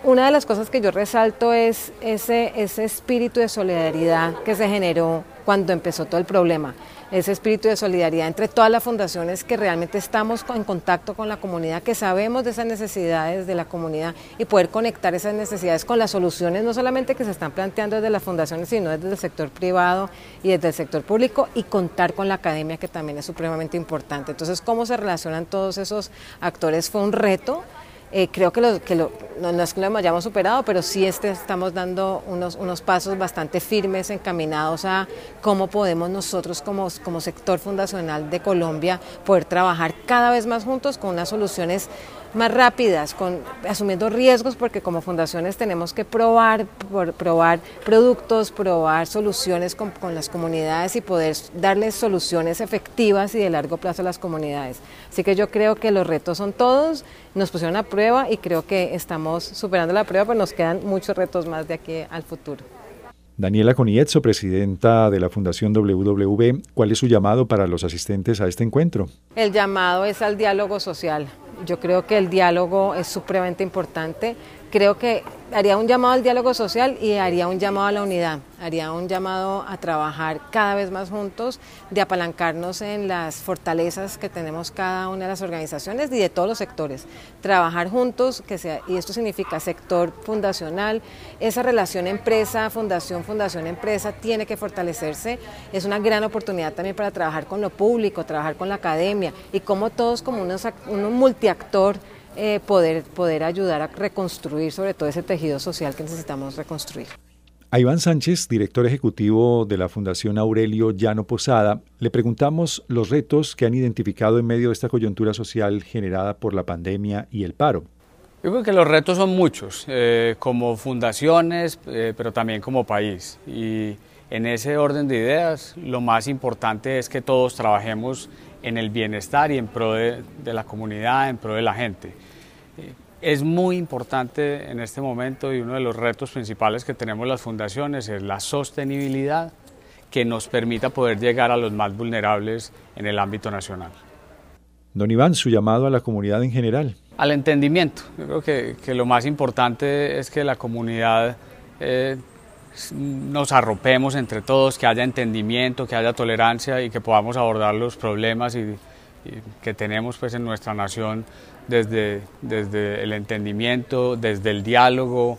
Una 0.02 0.26
de 0.26 0.32
las 0.32 0.44
cosas 0.44 0.68
que 0.70 0.80
yo 0.80 0.90
resalto 0.90 1.52
es 1.52 1.92
ese, 2.00 2.52
ese 2.56 2.84
espíritu 2.84 3.38
de 3.40 3.48
solidaridad 3.48 4.34
que 4.44 4.56
se 4.56 4.68
generó 4.68 5.22
cuando 5.44 5.72
empezó 5.72 6.04
todo 6.04 6.18
el 6.18 6.26
problema 6.26 6.74
ese 7.14 7.30
espíritu 7.30 7.68
de 7.68 7.76
solidaridad 7.76 8.26
entre 8.26 8.48
todas 8.48 8.68
las 8.68 8.82
fundaciones 8.82 9.44
que 9.44 9.56
realmente 9.56 9.98
estamos 9.98 10.44
en 10.52 10.64
contacto 10.64 11.14
con 11.14 11.28
la 11.28 11.36
comunidad, 11.36 11.80
que 11.80 11.94
sabemos 11.94 12.42
de 12.42 12.50
esas 12.50 12.66
necesidades 12.66 13.46
de 13.46 13.54
la 13.54 13.66
comunidad 13.66 14.16
y 14.36 14.46
poder 14.46 14.68
conectar 14.68 15.14
esas 15.14 15.32
necesidades 15.32 15.84
con 15.84 16.00
las 16.00 16.10
soluciones, 16.10 16.64
no 16.64 16.74
solamente 16.74 17.14
que 17.14 17.24
se 17.24 17.30
están 17.30 17.52
planteando 17.52 17.96
desde 17.96 18.10
las 18.10 18.22
fundaciones, 18.22 18.68
sino 18.68 18.90
desde 18.90 19.10
el 19.10 19.16
sector 19.16 19.50
privado 19.50 20.10
y 20.42 20.48
desde 20.48 20.68
el 20.68 20.74
sector 20.74 21.02
público 21.02 21.48
y 21.54 21.62
contar 21.62 22.14
con 22.14 22.26
la 22.26 22.34
academia, 22.34 22.78
que 22.78 22.88
también 22.88 23.18
es 23.18 23.24
supremamente 23.24 23.76
importante. 23.76 24.32
Entonces, 24.32 24.60
cómo 24.60 24.84
se 24.84 24.96
relacionan 24.96 25.46
todos 25.46 25.78
esos 25.78 26.10
actores 26.40 26.90
fue 26.90 27.02
un 27.02 27.12
reto 27.12 27.62
eh, 28.16 28.28
creo 28.30 28.52
que, 28.52 28.60
lo, 28.60 28.80
que 28.80 28.94
lo, 28.94 29.10
no, 29.40 29.50
es 29.60 29.74
que 29.74 29.80
lo 29.80 29.96
hayamos 29.96 30.22
superado, 30.22 30.62
pero 30.62 30.82
sí 30.82 31.04
este, 31.04 31.30
estamos 31.30 31.74
dando 31.74 32.22
unos, 32.28 32.54
unos 32.54 32.80
pasos 32.80 33.18
bastante 33.18 33.58
firmes 33.58 34.08
encaminados 34.08 34.84
a 34.84 35.08
cómo 35.42 35.66
podemos 35.66 36.08
nosotros 36.10 36.62
como, 36.62 36.86
como 37.02 37.20
sector 37.20 37.58
fundacional 37.58 38.30
de 38.30 38.38
Colombia 38.38 39.00
poder 39.24 39.44
trabajar 39.44 39.94
cada 40.06 40.30
vez 40.30 40.46
más 40.46 40.64
juntos 40.64 40.96
con 40.96 41.10
unas 41.10 41.28
soluciones 41.28 41.88
más 42.34 42.52
rápidas, 42.52 43.14
con, 43.14 43.40
asumiendo 43.68 44.10
riesgos, 44.10 44.56
porque 44.56 44.80
como 44.80 45.00
fundaciones 45.00 45.56
tenemos 45.56 45.92
que 45.92 46.04
probar, 46.04 46.66
probar 47.16 47.60
productos, 47.84 48.50
probar 48.50 49.06
soluciones 49.06 49.74
con, 49.74 49.90
con, 49.90 50.14
las 50.14 50.28
comunidades 50.28 50.96
y 50.96 51.00
poder 51.00 51.36
darles 51.54 51.94
soluciones 51.94 52.60
efectivas 52.60 53.34
y 53.34 53.38
de 53.38 53.50
largo 53.50 53.76
plazo 53.76 54.02
a 54.02 54.04
las 54.04 54.18
comunidades. 54.18 54.78
Así 55.10 55.24
que 55.24 55.34
yo 55.34 55.50
creo 55.50 55.76
que 55.76 55.90
los 55.90 56.06
retos 56.06 56.38
son 56.38 56.52
todos, 56.52 57.04
nos 57.34 57.50
pusieron 57.50 57.76
a 57.76 57.82
prueba 57.82 58.30
y 58.30 58.36
creo 58.36 58.66
que 58.66 58.94
estamos 58.94 59.44
superando 59.44 59.94
la 59.94 60.04
prueba, 60.04 60.26
pero 60.26 60.38
nos 60.38 60.52
quedan 60.52 60.84
muchos 60.84 61.16
retos 61.16 61.46
más 61.46 61.66
de 61.68 61.74
aquí 61.74 62.04
al 62.10 62.22
futuro. 62.22 62.64
Daniela 63.36 63.74
Conietzo, 63.74 64.22
presidenta 64.22 65.10
de 65.10 65.18
la 65.18 65.28
Fundación 65.28 65.72
WW, 65.72 66.62
¿cuál 66.72 66.92
es 66.92 66.98
su 66.98 67.08
llamado 67.08 67.46
para 67.46 67.66
los 67.66 67.82
asistentes 67.82 68.40
a 68.40 68.46
este 68.46 68.62
encuentro? 68.62 69.08
El 69.34 69.50
llamado 69.52 70.04
es 70.04 70.22
al 70.22 70.36
diálogo 70.36 70.78
social. 70.78 71.26
Yo 71.66 71.80
creo 71.80 72.06
que 72.06 72.16
el 72.16 72.30
diálogo 72.30 72.94
es 72.94 73.08
supremamente 73.08 73.64
importante. 73.64 74.36
Creo 74.74 74.98
que 74.98 75.22
haría 75.52 75.76
un 75.76 75.86
llamado 75.86 76.14
al 76.14 76.24
diálogo 76.24 76.52
social 76.52 76.98
y 77.00 77.12
haría 77.12 77.46
un 77.46 77.60
llamado 77.60 77.86
a 77.86 77.92
la 77.92 78.02
unidad, 78.02 78.40
haría 78.60 78.90
un 78.90 79.06
llamado 79.06 79.64
a 79.68 79.76
trabajar 79.76 80.40
cada 80.50 80.74
vez 80.74 80.90
más 80.90 81.10
juntos, 81.10 81.60
de 81.90 82.00
apalancarnos 82.00 82.82
en 82.82 83.06
las 83.06 83.36
fortalezas 83.36 84.18
que 84.18 84.28
tenemos 84.28 84.72
cada 84.72 85.10
una 85.10 85.26
de 85.26 85.28
las 85.28 85.42
organizaciones 85.42 86.10
y 86.10 86.18
de 86.18 86.28
todos 86.28 86.48
los 86.48 86.58
sectores. 86.58 87.06
Trabajar 87.40 87.88
juntos, 87.88 88.42
que 88.44 88.58
sea, 88.58 88.80
y 88.88 88.96
esto 88.96 89.12
significa 89.12 89.60
sector 89.60 90.12
fundacional, 90.24 91.02
esa 91.38 91.62
relación 91.62 92.08
empresa, 92.08 92.68
fundación, 92.68 93.22
fundación, 93.22 93.68
empresa 93.68 94.10
tiene 94.10 94.44
que 94.44 94.56
fortalecerse. 94.56 95.38
Es 95.72 95.84
una 95.84 96.00
gran 96.00 96.24
oportunidad 96.24 96.72
también 96.72 96.96
para 96.96 97.12
trabajar 97.12 97.46
con 97.46 97.60
lo 97.60 97.70
público, 97.70 98.26
trabajar 98.26 98.56
con 98.56 98.68
la 98.68 98.74
academia 98.74 99.32
y 99.52 99.60
como 99.60 99.90
todos 99.90 100.20
como 100.20 100.42
unos, 100.42 100.66
un 100.88 101.12
multiactor 101.12 101.96
eh, 102.36 102.60
poder, 102.66 103.02
poder 103.02 103.42
ayudar 103.42 103.82
a 103.82 103.86
reconstruir 103.88 104.72
sobre 104.72 104.94
todo 104.94 105.08
ese 105.08 105.22
tejido 105.22 105.58
social 105.58 105.94
que 105.94 106.02
necesitamos 106.02 106.56
reconstruir. 106.56 107.06
A 107.70 107.80
Iván 107.80 107.98
Sánchez, 107.98 108.46
director 108.48 108.86
ejecutivo 108.86 109.64
de 109.64 109.76
la 109.76 109.88
Fundación 109.88 110.38
Aurelio 110.38 110.92
Llano 110.92 111.24
Posada, 111.24 111.80
le 111.98 112.08
preguntamos 112.08 112.84
los 112.86 113.10
retos 113.10 113.56
que 113.56 113.66
han 113.66 113.74
identificado 113.74 114.38
en 114.38 114.46
medio 114.46 114.68
de 114.68 114.74
esta 114.74 114.88
coyuntura 114.88 115.34
social 115.34 115.82
generada 115.82 116.36
por 116.36 116.54
la 116.54 116.62
pandemia 116.62 117.26
y 117.32 117.42
el 117.42 117.54
paro. 117.54 117.82
Yo 118.44 118.50
creo 118.52 118.62
que 118.62 118.72
los 118.72 118.86
retos 118.86 119.16
son 119.16 119.30
muchos, 119.30 119.86
eh, 119.88 120.36
como 120.38 120.76
fundaciones, 120.76 121.80
eh, 121.86 122.14
pero 122.16 122.32
también 122.32 122.60
como 122.60 122.84
país. 122.84 123.40
Y 123.44 123.96
en 124.30 124.46
ese 124.46 124.76
orden 124.76 125.08
de 125.08 125.16
ideas, 125.16 125.74
lo 125.76 126.00
más 126.00 126.28
importante 126.28 126.98
es 126.98 127.08
que 127.08 127.22
todos 127.22 127.54
trabajemos 127.56 128.28
en 128.64 128.78
el 128.78 128.88
bienestar 128.88 129.52
y 129.52 129.58
en 129.58 129.66
pro 129.66 129.92
de, 129.92 130.24
la 130.46 130.64
comunidad, 130.64 131.28
en 131.28 131.36
pro 131.36 131.54
de 131.54 131.62
la 131.62 131.74
gente. 131.74 132.08
Eh, 132.78 132.92
es 133.20 133.42
muy 133.42 133.76
importante 133.76 134.70
en 134.70 134.80
este 134.80 135.00
momento 135.00 135.52
y 135.52 135.60
uno 135.60 135.74
de 135.74 135.80
los 135.80 135.94
retos 135.94 136.30
principales 136.30 136.84
que 136.84 136.94
tenemos 136.94 137.28
las 137.28 137.42
fundaciones 137.42 138.08
es 138.08 138.22
la 138.22 138.40
sostenibilidad 138.40 139.52
que 140.10 140.24
nos 140.24 140.48
permita 140.48 140.90
poder 140.90 141.18
llegar 141.18 141.50
a 141.50 141.56
los 141.56 141.72
más 141.72 141.94
vulnerables 141.94 142.72
en 142.96 143.06
el 143.06 143.18
ámbito 143.18 143.50
nacional. 143.50 143.92
Don 144.94 145.10
Iván, 145.10 145.34
su 145.34 145.50
llamado 145.50 145.86
a 145.86 145.90
la 145.90 146.00
comunidad 146.00 146.42
en 146.42 146.50
general. 146.50 146.94
Al 147.18 147.32
entendimiento. 147.32 148.02
Yo 148.16 148.40
creo 148.40 148.76
que, 148.76 148.94
lo 148.94 149.04
más 149.06 149.26
importante 149.26 150.18
es 150.18 150.30
que 150.30 150.44
la 150.44 150.56
comunidad 150.56 151.36
eh, 151.80 152.16
nos 152.92 153.52
arropemos 153.52 154.14
entre 154.14 154.42
todos, 154.42 154.78
que 154.78 154.86
haya 154.86 155.04
entendimiento, 155.04 155.86
que 155.86 155.96
haya 155.96 156.12
tolerancia 156.12 156.82
y 156.82 156.90
que 156.90 157.00
podamos 157.00 157.36
abordar 157.36 157.74
los 157.74 157.96
problemas 157.96 158.54
y, 158.56 158.76
que 159.62 159.72
tenemos 159.72 160.18
pues 160.18 160.34
en 160.34 160.44
nuestra 160.44 160.74
nación 160.74 161.24
desde, 161.66 162.20
desde 162.42 163.02
el 163.02 163.14
entendimiento, 163.14 164.16
desde 164.16 164.50
el 164.50 164.62
diálogo 164.62 165.38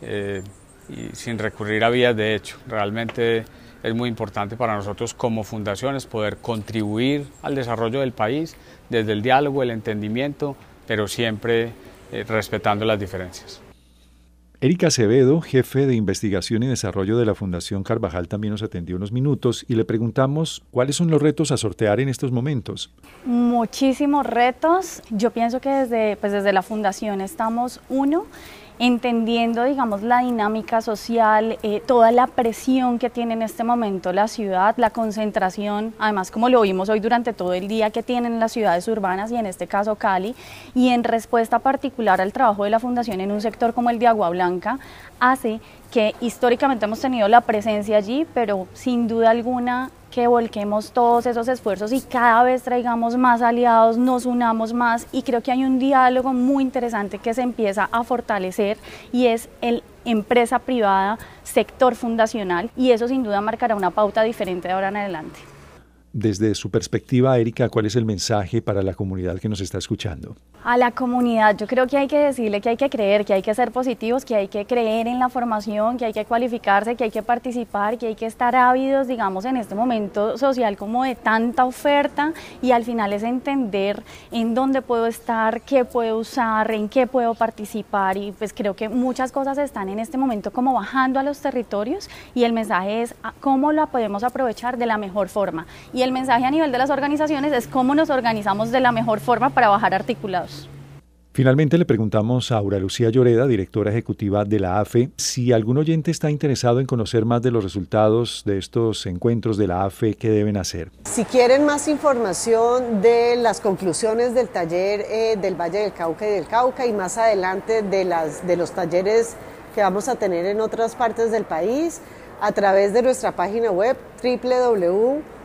eh, 0.00 0.42
y 0.88 1.14
sin 1.14 1.38
recurrir 1.38 1.84
a 1.84 1.90
vías 1.90 2.16
de 2.16 2.34
hecho. 2.34 2.56
Realmente 2.66 3.44
es 3.82 3.94
muy 3.94 4.08
importante 4.08 4.56
para 4.56 4.74
nosotros 4.74 5.12
como 5.12 5.44
fundaciones 5.44 6.06
poder 6.06 6.38
contribuir 6.38 7.26
al 7.42 7.54
desarrollo 7.54 8.00
del 8.00 8.12
país 8.12 8.56
desde 8.88 9.12
el 9.12 9.20
diálogo, 9.20 9.62
el 9.62 9.70
entendimiento, 9.70 10.56
pero 10.86 11.06
siempre 11.06 11.72
eh, 12.12 12.24
respetando 12.26 12.86
las 12.86 12.98
diferencias. 12.98 13.60
Erika 14.62 14.86
Acevedo, 14.86 15.42
jefe 15.42 15.86
de 15.86 15.94
investigación 15.94 16.62
y 16.62 16.66
desarrollo 16.66 17.18
de 17.18 17.26
la 17.26 17.34
Fundación 17.34 17.82
Carvajal, 17.82 18.26
también 18.26 18.52
nos 18.52 18.62
atendió 18.62 18.96
unos 18.96 19.12
minutos 19.12 19.66
y 19.68 19.74
le 19.74 19.84
preguntamos 19.84 20.62
cuáles 20.70 20.96
son 20.96 21.10
los 21.10 21.20
retos 21.20 21.50
a 21.50 21.58
sortear 21.58 22.00
en 22.00 22.08
estos 22.08 22.32
momentos. 22.32 22.90
Muchísimos 23.26 24.24
retos. 24.24 25.02
Yo 25.10 25.30
pienso 25.30 25.60
que 25.60 25.68
desde, 25.68 26.16
pues 26.16 26.32
desde 26.32 26.54
la 26.54 26.62
Fundación 26.62 27.20
estamos, 27.20 27.82
uno, 27.90 28.24
entendiendo, 28.78 29.64
digamos, 29.64 30.02
la 30.02 30.20
dinámica 30.20 30.82
social, 30.82 31.58
eh, 31.62 31.82
toda 31.86 32.12
la 32.12 32.26
presión 32.26 32.98
que 32.98 33.08
tiene 33.08 33.34
en 33.34 33.42
este 33.42 33.64
momento 33.64 34.12
la 34.12 34.28
ciudad, 34.28 34.74
la 34.76 34.90
concentración, 34.90 35.94
además 35.98 36.30
como 36.30 36.48
lo 36.48 36.60
vimos 36.60 36.88
hoy 36.88 37.00
durante 37.00 37.32
todo 37.32 37.54
el 37.54 37.68
día 37.68 37.90
que 37.90 38.02
tienen 38.02 38.38
las 38.38 38.52
ciudades 38.52 38.86
urbanas 38.88 39.32
y 39.32 39.36
en 39.36 39.46
este 39.46 39.66
caso 39.66 39.96
Cali, 39.96 40.34
y 40.74 40.90
en 40.90 41.04
respuesta 41.04 41.58
particular 41.58 42.20
al 42.20 42.32
trabajo 42.32 42.64
de 42.64 42.70
la 42.70 42.80
Fundación 42.80 43.20
en 43.20 43.32
un 43.32 43.40
sector 43.40 43.72
como 43.72 43.90
el 43.90 43.98
de 43.98 44.08
Agua 44.08 44.28
Blanca, 44.30 44.78
hace 45.20 45.60
que 45.90 46.14
históricamente 46.20 46.84
hemos 46.84 47.00
tenido 47.00 47.28
la 47.28 47.40
presencia 47.40 47.96
allí, 47.96 48.26
pero 48.34 48.66
sin 48.74 49.08
duda 49.08 49.30
alguna 49.30 49.90
que 50.10 50.26
volquemos 50.26 50.92
todos 50.92 51.26
esos 51.26 51.48
esfuerzos 51.48 51.92
y 51.92 52.00
cada 52.00 52.42
vez 52.42 52.62
traigamos 52.62 53.16
más 53.16 53.42
aliados, 53.42 53.98
nos 53.98 54.26
unamos 54.26 54.72
más 54.72 55.06
y 55.12 55.22
creo 55.22 55.42
que 55.42 55.52
hay 55.52 55.64
un 55.64 55.78
diálogo 55.78 56.32
muy 56.32 56.62
interesante 56.62 57.18
que 57.18 57.34
se 57.34 57.42
empieza 57.42 57.88
a 57.92 58.04
fortalecer 58.04 58.78
y 59.12 59.26
es 59.26 59.48
el 59.60 59.82
empresa 60.04 60.60
privada, 60.60 61.18
sector 61.42 61.96
fundacional 61.96 62.70
y 62.76 62.92
eso 62.92 63.08
sin 63.08 63.24
duda 63.24 63.40
marcará 63.40 63.74
una 63.74 63.90
pauta 63.90 64.22
diferente 64.22 64.68
de 64.68 64.74
ahora 64.74 64.88
en 64.88 64.96
adelante. 64.96 65.55
Desde 66.12 66.54
su 66.54 66.70
perspectiva, 66.70 67.38
Erika, 67.38 67.68
¿cuál 67.68 67.86
es 67.86 67.96
el 67.96 68.04
mensaje 68.04 68.62
para 68.62 68.82
la 68.82 68.94
comunidad 68.94 69.38
que 69.38 69.48
nos 69.48 69.60
está 69.60 69.78
escuchando? 69.78 70.34
A 70.64 70.76
la 70.76 70.90
comunidad, 70.90 71.56
yo 71.56 71.66
creo 71.66 71.86
que 71.86 71.96
hay 71.96 72.08
que 72.08 72.18
decirle 72.18 72.60
que 72.60 72.70
hay 72.70 72.76
que 72.76 72.90
creer, 72.90 73.24
que 73.24 73.34
hay 73.34 73.42
que 73.42 73.54
ser 73.54 73.70
positivos, 73.70 74.24
que 74.24 74.34
hay 74.34 74.48
que 74.48 74.64
creer 74.64 75.06
en 75.06 75.20
la 75.20 75.28
formación, 75.28 75.96
que 75.96 76.06
hay 76.06 76.12
que 76.12 76.24
cualificarse, 76.24 76.96
que 76.96 77.04
hay 77.04 77.10
que 77.10 77.22
participar, 77.22 77.98
que 77.98 78.08
hay 78.08 78.14
que 78.16 78.26
estar 78.26 78.56
ávidos, 78.56 79.06
digamos, 79.06 79.44
en 79.44 79.58
este 79.58 79.76
momento 79.76 80.36
social 80.38 80.76
como 80.76 81.04
de 81.04 81.14
tanta 81.14 81.64
oferta 81.66 82.32
y 82.62 82.72
al 82.72 82.82
final 82.82 83.12
es 83.12 83.22
entender 83.22 84.02
en 84.32 84.54
dónde 84.54 84.82
puedo 84.82 85.06
estar, 85.06 85.60
qué 85.60 85.84
puedo 85.84 86.18
usar, 86.18 86.70
en 86.72 86.88
qué 86.88 87.06
puedo 87.06 87.34
participar 87.34 88.16
y 88.16 88.32
pues 88.32 88.52
creo 88.52 88.74
que 88.74 88.88
muchas 88.88 89.30
cosas 89.30 89.58
están 89.58 89.88
en 89.88 90.00
este 90.00 90.18
momento 90.18 90.50
como 90.50 90.72
bajando 90.72 91.20
a 91.20 91.22
los 91.22 91.38
territorios 91.40 92.08
y 92.34 92.42
el 92.42 92.52
mensaje 92.52 93.02
es 93.02 93.14
cómo 93.38 93.70
la 93.70 93.86
podemos 93.86 94.24
aprovechar 94.24 94.78
de 94.78 94.86
la 94.86 94.98
mejor 94.98 95.28
forma. 95.28 95.66
Y 95.92 96.05
el 96.06 96.12
mensaje 96.12 96.44
a 96.44 96.50
nivel 96.50 96.70
de 96.70 96.78
las 96.78 96.90
organizaciones 96.90 97.52
es 97.52 97.66
cómo 97.66 97.94
nos 97.94 98.10
organizamos 98.10 98.70
de 98.70 98.80
la 98.80 98.92
mejor 98.92 99.18
forma 99.18 99.50
para 99.50 99.68
bajar 99.68 99.92
articulados. 99.92 100.70
Finalmente 101.32 101.76
le 101.76 101.84
preguntamos 101.84 102.50
a 102.50 102.56
Aura 102.56 102.78
Lucía 102.78 103.10
Lloreda, 103.10 103.46
directora 103.46 103.90
ejecutiva 103.90 104.44
de 104.44 104.60
la 104.60 104.80
AFE, 104.80 105.10
si 105.18 105.52
algún 105.52 105.76
oyente 105.76 106.10
está 106.10 106.30
interesado 106.30 106.80
en 106.80 106.86
conocer 106.86 107.26
más 107.26 107.42
de 107.42 107.50
los 107.50 107.62
resultados 107.62 108.42
de 108.46 108.56
estos 108.56 109.04
encuentros 109.04 109.58
de 109.58 109.66
la 109.66 109.84
AFE, 109.84 110.14
¿qué 110.14 110.30
deben 110.30 110.56
hacer? 110.56 110.90
Si 111.04 111.24
quieren 111.24 111.66
más 111.66 111.88
información 111.88 113.02
de 113.02 113.36
las 113.36 113.60
conclusiones 113.60 114.32
del 114.32 114.48
taller 114.48 115.04
eh, 115.10 115.36
del 115.38 115.60
Valle 115.60 115.80
del 115.80 115.92
Cauca 115.92 116.26
y 116.26 116.30
del 116.30 116.46
Cauca 116.46 116.86
y 116.86 116.92
más 116.92 117.18
adelante 117.18 117.82
de, 117.82 118.04
las, 118.04 118.46
de 118.46 118.56
los 118.56 118.70
talleres 118.70 119.36
que 119.74 119.82
vamos 119.82 120.08
a 120.08 120.14
tener 120.14 120.46
en 120.46 120.60
otras 120.60 120.94
partes 120.94 121.30
del 121.32 121.44
país, 121.44 122.00
a 122.40 122.52
través 122.52 122.94
de 122.94 123.02
nuestra 123.02 123.32
página 123.32 123.70
web 123.70 123.96
www 124.22 125.35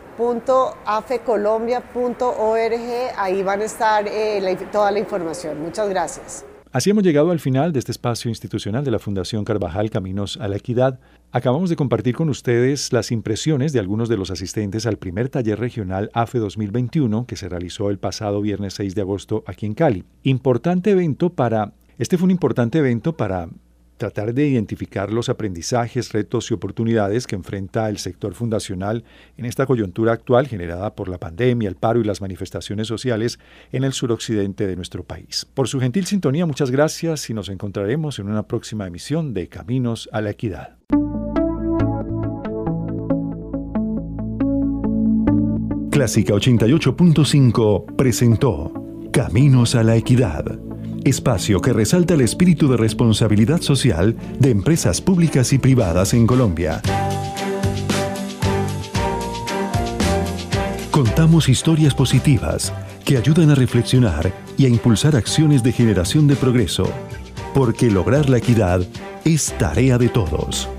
afecolombia.org, 0.86 3.18
ahí 3.18 3.44
van 3.44 3.62
a 3.62 3.66
estar 3.66 4.08
eh, 4.08 4.58
toda 4.72 4.92
la 4.92 5.00
información. 5.00 5.62
Muchas 5.62 5.90
gracias. 5.90 6.46
Así 6.74 6.90
hemos 6.90 7.04
llegado 7.04 7.32
al 7.32 7.42
final 7.42 7.74
de 7.74 7.80
este 7.80 7.92
espacio 7.92 8.30
institucional 8.30 8.86
de 8.86 8.92
la 8.92 9.00
Fundación 9.00 9.44
Carvajal 9.44 9.90
Caminos 9.90 10.38
a 10.38 10.48
la 10.48 10.56
Equidad. 10.56 11.02
Acabamos 11.34 11.70
de 11.70 11.76
compartir 11.76 12.16
con 12.16 12.30
ustedes 12.30 12.94
las 12.94 13.12
impresiones 13.12 13.74
de 13.74 13.80
algunos 13.80 14.08
de 14.08 14.16
los 14.16 14.32
asistentes 14.32 14.86
al 14.86 14.96
primer 14.96 15.28
taller 15.28 15.60
regional 15.60 16.10
AFE 16.14 16.40
2021 16.40 17.26
que 17.28 17.36
se 17.36 17.50
realizó 17.50 17.90
el 17.90 18.00
pasado 18.00 18.40
viernes 18.40 18.76
6 18.76 18.96
de 18.96 19.02
agosto 19.02 19.44
aquí 19.48 19.66
en 19.66 19.74
Cali. 19.74 20.06
Importante 20.24 20.92
evento 20.92 21.32
para... 21.32 21.74
Este 21.98 22.18
fue 22.18 22.24
un 22.24 22.32
importante 22.32 22.78
evento 22.78 23.18
para 23.18 23.50
tratar 24.02 24.34
de 24.34 24.48
identificar 24.48 25.14
los 25.14 25.30
aprendizajes, 25.30 26.12
retos 26.12 26.50
y 26.50 26.56
oportunidades 26.56 27.28
que 27.28 27.36
enfrenta 27.36 27.88
el 27.88 28.00
sector 28.00 28.34
fundacional 28.34 29.04
en 29.38 29.46
esta 29.46 29.68
coyuntura 29.68 30.14
actual 30.14 30.48
generada 30.48 30.96
por 30.96 31.08
la 31.08 31.20
pandemia, 31.20 31.70
el 31.70 31.76
paro 31.76 32.02
y 32.02 32.04
las 32.04 32.20
manifestaciones 32.20 32.88
sociales 32.88 33.38
en 33.72 33.84
el 33.84 33.94
suroccidente 33.94 34.66
de 34.66 34.76
nuestro 34.76 35.04
país. 35.04 35.46
Por 35.54 35.68
su 35.68 35.80
gentil 35.80 36.08
sintonía, 36.08 36.48
muchas 36.48 36.72
gracias 36.72 37.30
y 37.30 37.36
nos 37.36 37.50
encontraremos 37.50 38.18
en 38.18 38.28
una 38.28 38.48
próxima 38.48 38.88
emisión 38.88 39.36
de 39.36 39.50
Caminos 39.50 40.10
a 40.12 40.22
la 40.22 40.32
Equidad. 40.32 40.78
Clásica 45.92 46.34
88.5 46.34 47.96
presentó 47.96 48.74
Caminos 49.12 49.76
a 49.76 49.84
la 49.84 49.96
Equidad 49.96 50.71
espacio 51.06 51.62
que 51.62 51.74
resalta 51.74 52.14
el 52.14 52.22
espíritu 52.22 52.68
de 52.68 52.78
responsabilidad 52.78 53.62
social 53.62 54.16
de 54.40 54.50
empresas 54.50 55.02
públicas 55.02 55.54
y 55.54 55.58
privadas 55.58 56.14
en 56.14 56.28
Colombia. 56.28 56.82
Contamos 60.92 61.50
historias 61.50 61.94
positivas 61.94 62.74
que 63.06 63.18
ayudan 63.18 63.50
a 63.50 63.56
reflexionar 63.56 64.32
y 64.58 64.66
a 64.66 64.70
impulsar 64.70 65.16
acciones 65.16 65.64
de 65.64 65.72
generación 65.72 66.28
de 66.28 66.36
progreso, 66.36 66.88
porque 67.54 67.90
lograr 67.90 68.30
la 68.30 68.38
equidad 68.38 68.82
es 69.26 69.54
tarea 69.58 69.98
de 69.98 70.10
todos. 70.10 70.70